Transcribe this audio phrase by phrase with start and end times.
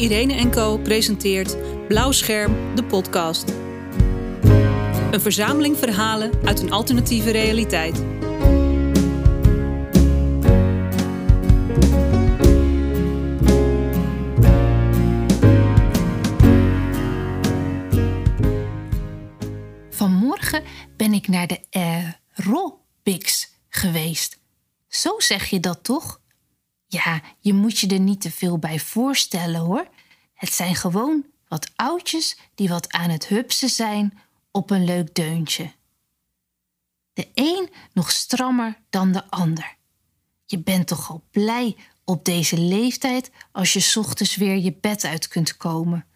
[0.00, 1.56] Irene Co presenteert
[1.88, 3.54] Blauw Scherm, de podcast.
[5.10, 8.04] Een verzameling verhalen uit een alternatieve realiteit.
[19.90, 20.62] Vanmorgen
[20.96, 24.38] ben ik naar de aerobics geweest.
[24.88, 26.20] Zo zeg je dat toch?
[26.92, 29.88] Ja, je moet je er niet te veel bij voorstellen hoor.
[30.40, 34.18] Het zijn gewoon wat oudjes die wat aan het hupsen zijn
[34.50, 35.72] op een leuk deuntje.
[37.12, 39.76] De een nog strammer dan de ander.
[40.46, 45.28] Je bent toch al blij op deze leeftijd als je ochtends weer je bed uit
[45.28, 46.06] kunt komen,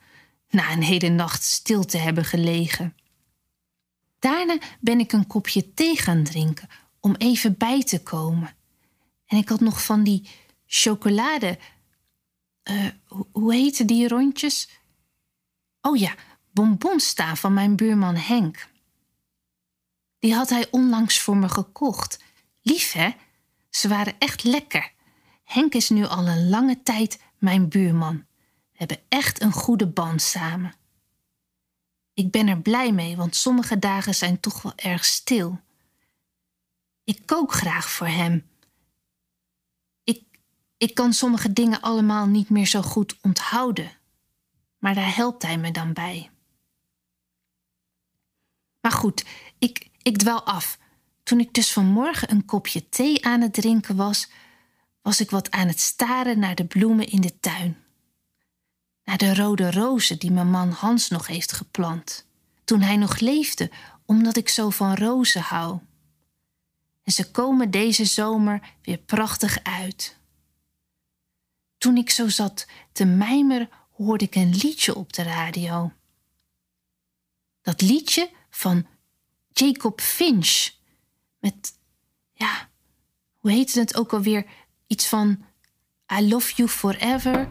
[0.50, 2.96] na een hele nacht stil te hebben gelegen.
[4.18, 6.68] Daarna ben ik een kopje thee gaan drinken
[7.00, 8.54] om even bij te komen.
[9.26, 10.28] En ik had nog van die
[10.66, 11.58] chocolade.
[12.70, 12.88] Uh,
[13.32, 14.68] hoe heten die rondjes?
[15.80, 16.14] Oh ja,
[16.50, 18.68] bonbons staan van mijn buurman Henk.
[20.18, 22.22] Die had hij onlangs voor me gekocht.
[22.62, 23.10] Lief, hè?
[23.70, 24.92] Ze waren echt lekker.
[25.44, 28.16] Henk is nu al een lange tijd mijn buurman.
[28.72, 30.74] We hebben echt een goede band samen.
[32.14, 35.60] Ik ben er blij mee, want sommige dagen zijn toch wel erg stil.
[37.04, 38.48] Ik kook graag voor hem
[40.84, 43.90] ik kan sommige dingen allemaal niet meer zo goed onthouden,
[44.78, 46.30] maar daar helpt hij me dan bij.
[48.80, 49.24] Maar goed,
[49.58, 50.78] ik, ik af.
[51.22, 54.30] Toen ik dus vanmorgen een kopje thee aan het drinken was,
[55.02, 57.76] was ik wat aan het staren naar de bloemen in de tuin.
[59.04, 62.26] Naar de rode rozen die mijn man Hans nog heeft geplant,
[62.64, 63.70] toen hij nog leefde,
[64.06, 65.78] omdat ik zo van rozen hou.
[67.02, 70.22] En ze komen deze zomer weer prachtig uit.
[71.84, 75.92] Toen ik zo zat te mijmeren, hoorde ik een liedje op de radio.
[77.62, 78.86] Dat liedje van
[79.52, 80.70] Jacob Finch.
[81.38, 81.78] Met,
[82.32, 82.68] ja,
[83.38, 84.46] hoe heette het ook alweer?
[84.86, 85.44] Iets van
[86.18, 87.48] I love you forever.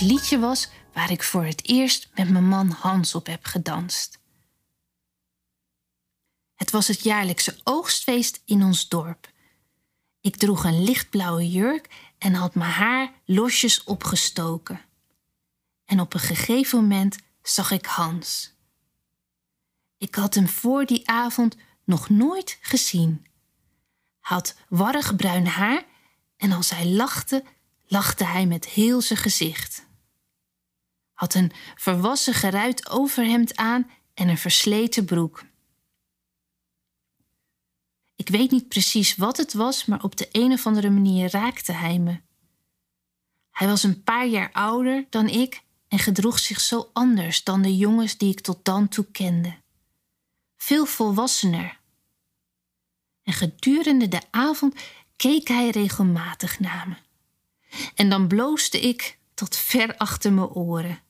[0.00, 4.18] Liedje was waar ik voor het eerst met mijn man Hans op heb gedanst.
[6.54, 9.30] Het was het jaarlijkse oogstfeest in ons dorp.
[10.20, 11.88] Ik droeg een lichtblauwe jurk
[12.18, 14.80] en had mijn haar losjes opgestoken.
[15.84, 18.52] En op een gegeven moment zag ik Hans.
[19.98, 23.26] Ik had hem voor die avond nog nooit gezien.
[24.20, 25.84] Hij had warrig bruin haar
[26.36, 27.44] en als hij lachte,
[27.86, 29.86] lachte hij met heel zijn gezicht.
[31.18, 35.44] Had een verwassen geruit overhemd aan en een versleten broek.
[38.16, 41.72] Ik weet niet precies wat het was, maar op de een of andere manier raakte
[41.72, 42.20] hij me.
[43.50, 47.76] Hij was een paar jaar ouder dan ik en gedroeg zich zo anders dan de
[47.76, 49.56] jongens die ik tot dan toe kende.
[50.56, 51.80] Veel volwassener.
[53.22, 54.74] En gedurende de avond
[55.16, 56.96] keek hij regelmatig naar me.
[57.94, 61.06] En dan bloosde ik tot ver achter mijn oren.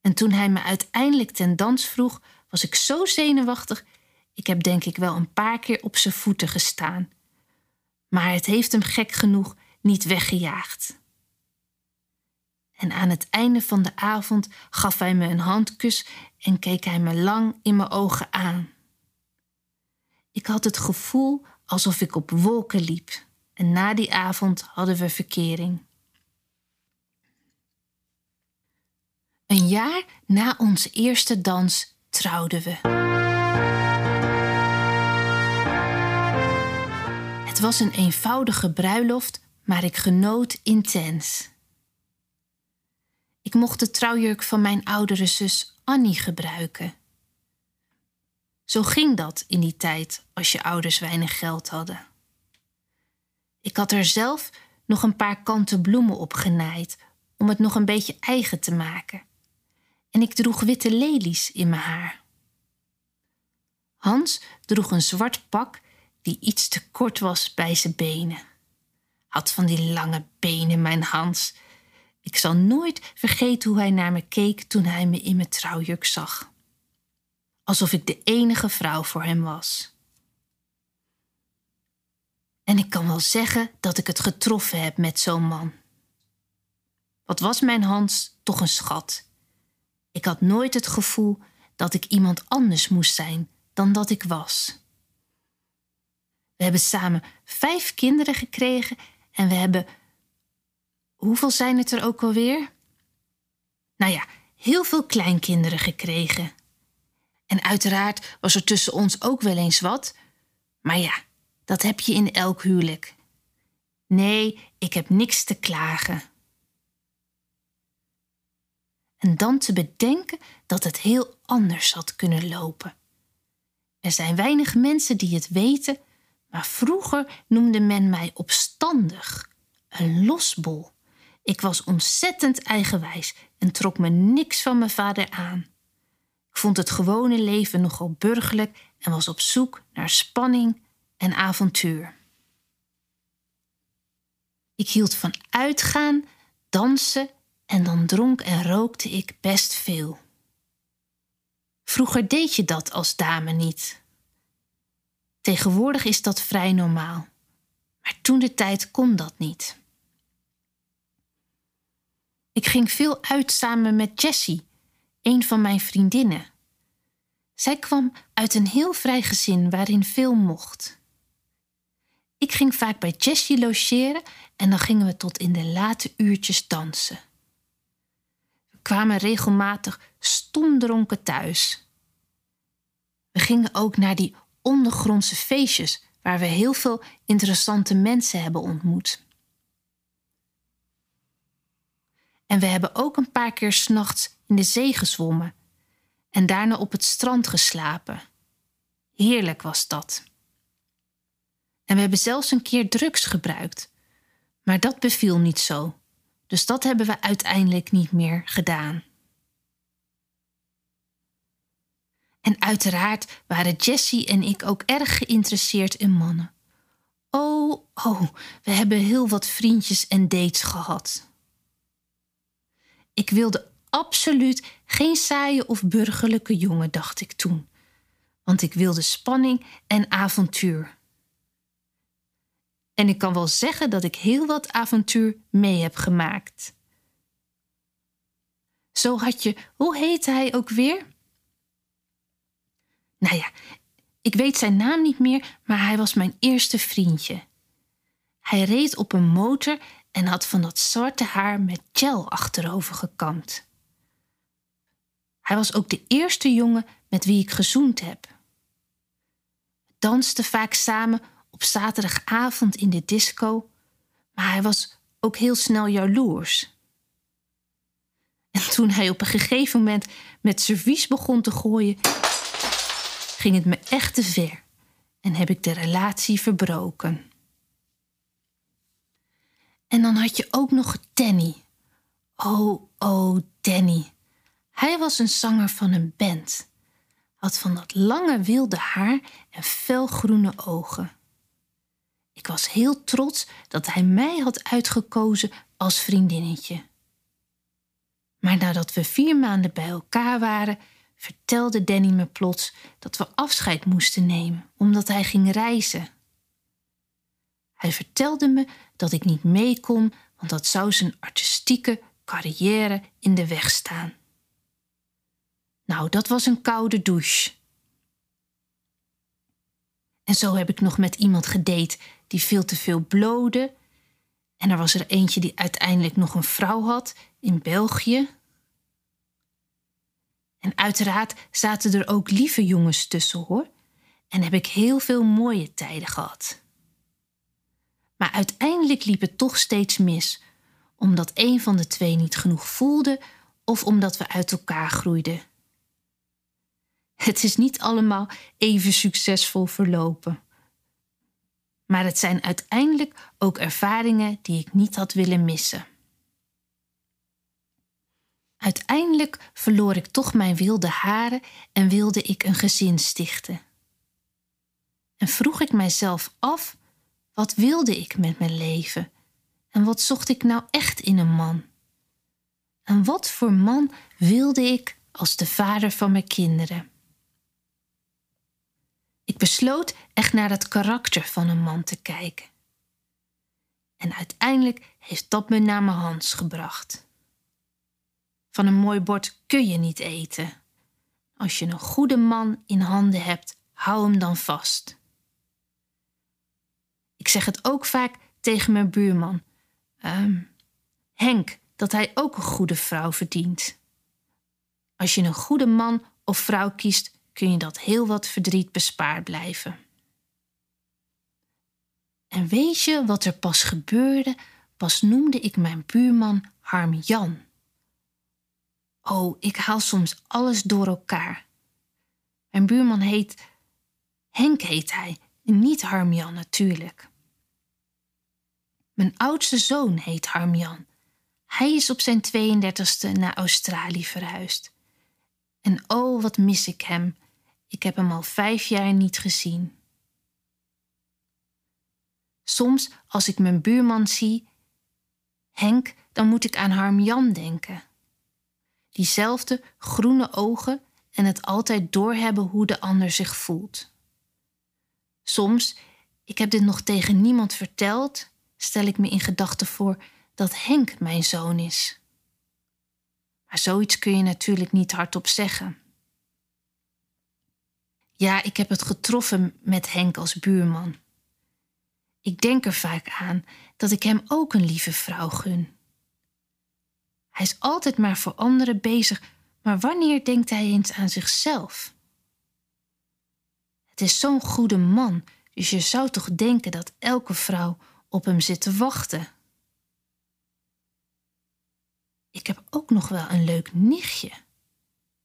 [0.00, 3.84] En toen hij me uiteindelijk ten dans vroeg, was ik zo zenuwachtig.
[4.34, 7.10] Ik heb denk ik wel een paar keer op zijn voeten gestaan.
[8.08, 10.98] Maar het heeft hem gek genoeg niet weggejaagd.
[12.72, 16.06] En aan het einde van de avond gaf hij me een handkus
[16.38, 18.70] en keek hij me lang in mijn ogen aan.
[20.32, 23.10] Ik had het gevoel alsof ik op wolken liep.
[23.54, 25.82] En na die avond hadden we verkering.
[29.50, 32.70] Een jaar na onze eerste dans trouwden we.
[37.48, 41.48] Het was een eenvoudige bruiloft, maar ik genoot intens.
[43.42, 46.94] Ik mocht de trouwjurk van mijn oudere zus Annie gebruiken.
[48.64, 52.06] Zo ging dat in die tijd als je ouders weinig geld hadden.
[53.60, 54.50] Ik had er zelf
[54.84, 56.98] nog een paar kanten bloemen op genaaid
[57.36, 59.28] om het nog een beetje eigen te maken.
[60.10, 62.22] En ik droeg witte lelies in mijn haar.
[63.96, 65.80] Hans droeg een zwart pak
[66.22, 68.42] die iets te kort was bij zijn benen.
[69.26, 71.54] Had van die lange benen, mijn Hans.
[72.20, 76.04] Ik zal nooit vergeten hoe hij naar me keek toen hij me in mijn trouwjurk
[76.04, 76.52] zag.
[77.64, 79.94] Alsof ik de enige vrouw voor hem was.
[82.64, 85.72] En ik kan wel zeggen dat ik het getroffen heb met zo'n man.
[87.24, 89.29] Wat was mijn Hans toch een schat?
[90.12, 91.38] Ik had nooit het gevoel
[91.76, 94.78] dat ik iemand anders moest zijn dan dat ik was.
[96.56, 98.96] We hebben samen vijf kinderen gekregen
[99.32, 99.86] en we hebben.
[101.16, 102.72] Hoeveel zijn het er ook alweer?
[103.96, 104.26] Nou ja,
[104.56, 106.52] heel veel kleinkinderen gekregen.
[107.46, 110.14] En uiteraard was er tussen ons ook wel eens wat.
[110.80, 111.22] Maar ja,
[111.64, 113.14] dat heb je in elk huwelijk.
[114.06, 116.22] Nee, ik heb niks te klagen.
[119.20, 122.94] En dan te bedenken dat het heel anders had kunnen lopen.
[124.00, 125.98] Er zijn weinig mensen die het weten,
[126.48, 129.50] maar vroeger noemde men mij opstandig,
[129.88, 130.90] een losbol.
[131.42, 135.66] Ik was ontzettend eigenwijs en trok me niks van mijn vader aan.
[136.50, 140.82] Ik vond het gewone leven nogal burgerlijk en was op zoek naar spanning
[141.16, 142.16] en avontuur.
[144.74, 146.24] Ik hield van uitgaan,
[146.68, 147.30] dansen
[147.70, 150.18] en dan dronk en rookte ik best veel.
[151.84, 154.02] Vroeger deed je dat als dame niet.
[155.40, 157.28] Tegenwoordig is dat vrij normaal,
[158.02, 159.78] maar toen de tijd kon dat niet.
[162.52, 164.66] Ik ging veel uit samen met Jessie,
[165.22, 166.46] een van mijn vriendinnen.
[167.54, 170.98] Zij kwam uit een heel vrij gezin waarin veel mocht.
[172.38, 174.22] Ik ging vaak bij Jessie logeren
[174.56, 177.29] en dan gingen we tot in de late uurtjes dansen.
[178.82, 181.88] Kwamen regelmatig stomdronken thuis.
[183.30, 189.24] We gingen ook naar die ondergrondse feestjes waar we heel veel interessante mensen hebben ontmoet.
[192.46, 195.54] En we hebben ook een paar keer s'nachts in de zee gezwommen
[196.30, 198.22] en daarna op het strand geslapen.
[199.14, 200.24] Heerlijk was dat.
[201.84, 203.90] En we hebben zelfs een keer drugs gebruikt.
[204.62, 205.99] Maar dat beviel niet zo.
[206.50, 209.04] Dus dat hebben we uiteindelijk niet meer gedaan.
[212.40, 216.52] En uiteraard waren Jessie en ik ook erg geïnteresseerd in mannen.
[217.30, 218.22] Oh, oh,
[218.62, 221.28] we hebben heel wat vriendjes en dates gehad.
[223.14, 227.68] Ik wilde absoluut geen saaie of burgerlijke jongen, dacht ik toen.
[228.44, 230.98] Want ik wilde spanning en avontuur.
[233.00, 236.74] En ik kan wel zeggen dat ik heel wat avontuur mee heb gemaakt.
[238.92, 241.06] Zo had je, hoe heette hij ook weer?
[243.18, 243.50] Nou ja,
[244.20, 247.42] ik weet zijn naam niet meer, maar hij was mijn eerste vriendje.
[248.40, 249.78] Hij reed op een motor
[250.10, 253.68] en had van dat zwarte haar met gel achterover gekamd.
[255.40, 258.26] Hij was ook de eerste jongen met wie ik gezoend heb.
[259.86, 261.20] We dansten vaak samen
[261.60, 263.70] op zaterdagavond in de disco,
[264.34, 266.78] maar hij was ook heel snel jaloers.
[268.50, 270.06] En toen hij op een gegeven moment
[270.40, 271.98] met servies begon te gooien,
[273.36, 274.62] ging het me echt te ver
[275.20, 277.30] en heb ik de relatie verbroken.
[279.88, 281.54] En dan had je ook nog Danny.
[282.36, 284.12] Oh, oh, Danny.
[284.70, 286.68] Hij was een zanger van een band.
[287.34, 291.18] Had van dat lange wilde haar en felgroene ogen.
[292.40, 296.82] Ik was heel trots dat hij mij had uitgekozen als vriendinnetje.
[298.38, 300.78] Maar nadat we vier maanden bij elkaar waren,
[301.14, 306.08] vertelde Danny me plots dat we afscheid moesten nemen omdat hij ging reizen.
[307.74, 308.66] Hij vertelde me
[308.96, 314.12] dat ik niet mee kon, want dat zou zijn artistieke carrière in de weg staan.
[315.84, 317.50] Nou, dat was een koude douche.
[320.24, 321.98] En zo heb ik nog met iemand gedate
[322.30, 323.74] die veel te veel blode.
[324.56, 328.28] En er was er eentje die uiteindelijk nog een vrouw had in België.
[330.58, 333.70] En uiteraard zaten er ook lieve jongens tussen hoor.
[334.28, 336.60] En heb ik heel veel mooie tijden gehad.
[338.16, 340.42] Maar uiteindelijk liep het toch steeds mis,
[340.96, 343.20] omdat een van de twee niet genoeg voelde
[343.64, 345.42] of omdat we uit elkaar groeiden.
[347.14, 350.42] Het is niet allemaal even succesvol verlopen.
[351.90, 355.86] Maar het zijn uiteindelijk ook ervaringen die ik niet had willen missen.
[358.56, 361.40] Uiteindelijk verloor ik toch mijn wilde haren
[361.72, 363.60] en wilde ik een gezin stichten.
[365.16, 366.76] En vroeg ik mijzelf af:
[367.34, 369.10] wat wilde ik met mijn leven?
[369.70, 371.64] En wat zocht ik nou echt in een man?
[372.82, 376.89] En wat voor man wilde ik als de vader van mijn kinderen?
[379.30, 382.46] Ik besloot echt naar het karakter van een man te kijken.
[383.96, 387.06] En uiteindelijk heeft dat me naar mijn Hans gebracht.
[388.50, 390.52] Van een mooi bord kun je niet eten.
[391.36, 394.96] Als je een goede man in handen hebt, hou hem dan vast.
[397.16, 399.42] Ik zeg het ook vaak tegen mijn buurman,
[400.04, 400.50] um,
[401.14, 403.78] Henk, dat hij ook een goede vrouw verdient.
[404.96, 409.24] Als je een goede man of vrouw kiest, kun je dat heel wat verdriet bespaard
[409.24, 409.78] blijven.
[412.28, 414.36] En weet je wat er pas gebeurde?
[414.76, 417.38] Pas noemde ik mijn buurman Harm Jan.
[419.02, 421.46] Oh, ik haal soms alles door elkaar.
[422.50, 423.48] Mijn buurman heet.
[424.30, 427.08] Henk heet hij, niet Harmjan natuurlijk.
[428.92, 430.86] Mijn oudste zoon heet Harmjan.
[431.46, 434.72] Hij is op zijn 32e naar Australië verhuisd.
[435.60, 437.16] En oh, wat mis ik hem.
[437.66, 439.78] Ik heb hem al vijf jaar niet gezien.
[442.44, 444.48] Soms, als ik mijn buurman zie,
[445.50, 447.82] Henk, dan moet ik aan Harmjan denken
[448.90, 453.90] diezelfde groene ogen en het altijd doorhebben hoe de ander zich voelt.
[455.22, 455.76] Soms,
[456.24, 460.02] ik heb dit nog tegen niemand verteld, stel ik me in gedachten voor
[460.34, 461.99] dat Henk mijn zoon is.
[463.50, 465.78] Maar zoiets kun je natuurlijk niet hardop zeggen.
[468.16, 470.96] Ja, ik heb het getroffen met Henk als buurman.
[472.20, 473.44] Ik denk er vaak aan
[473.76, 475.76] dat ik hem ook een lieve vrouw gun.
[477.30, 479.22] Hij is altijd maar voor anderen bezig,
[479.62, 481.94] maar wanneer denkt hij eens aan zichzelf?
[483.88, 487.78] Het is zo'n goede man, dus je zou toch denken dat elke vrouw
[488.08, 489.28] op hem zit te wachten.
[492.30, 494.30] Ik heb ook nog wel een leuk nichtje.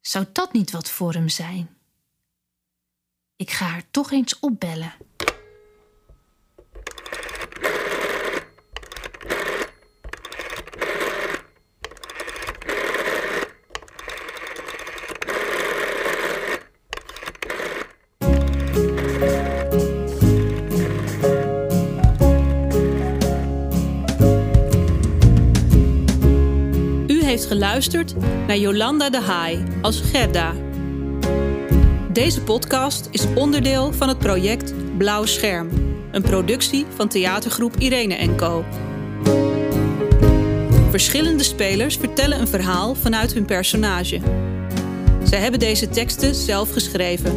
[0.01, 1.77] Zou dat niet wat voor hem zijn?
[3.35, 4.93] Ik ga haar toch eens opbellen.
[27.91, 30.53] Geluisterd naar Jolanda de Haai als Gerda.
[32.11, 35.69] Deze podcast is onderdeel van het project Blauw Scherm,
[36.11, 38.65] een productie van theatergroep Irene Co.
[40.89, 44.19] Verschillende spelers vertellen een verhaal vanuit hun personage.
[45.23, 47.35] Zij hebben deze teksten zelf geschreven.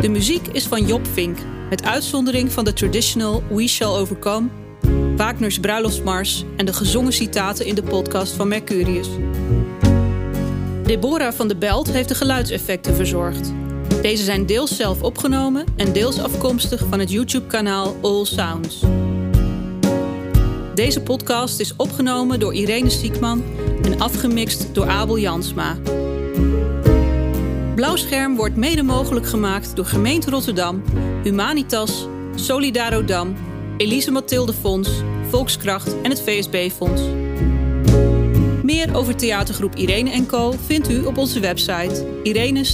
[0.00, 1.38] De muziek is van Job Vink,
[1.68, 4.48] met uitzondering van de traditional We Shall Overcome
[5.16, 9.08] Wagner's bruiloftsmars en de gezongen citaten in de podcast van Mercurius.
[10.84, 13.52] Deborah van de Belt heeft de geluidseffecten verzorgd.
[14.02, 18.82] Deze zijn deels zelf opgenomen en deels afkomstig van het YouTube-kanaal All Sounds.
[20.74, 23.44] Deze podcast is opgenomen door Irene Siekman
[23.82, 25.76] en afgemixt door Abel Jansma.
[27.74, 30.82] Blauwscherm wordt mede mogelijk gemaakt door Gemeente Rotterdam,
[31.22, 33.36] Humanitas, Solidarodam
[33.78, 34.90] Elise Mathilde Fonds,
[35.28, 37.02] Volkskracht en het VSB Fonds.
[38.62, 42.68] Meer over theatergroep Irene Co vindt u op onze website irene-n-co.nl.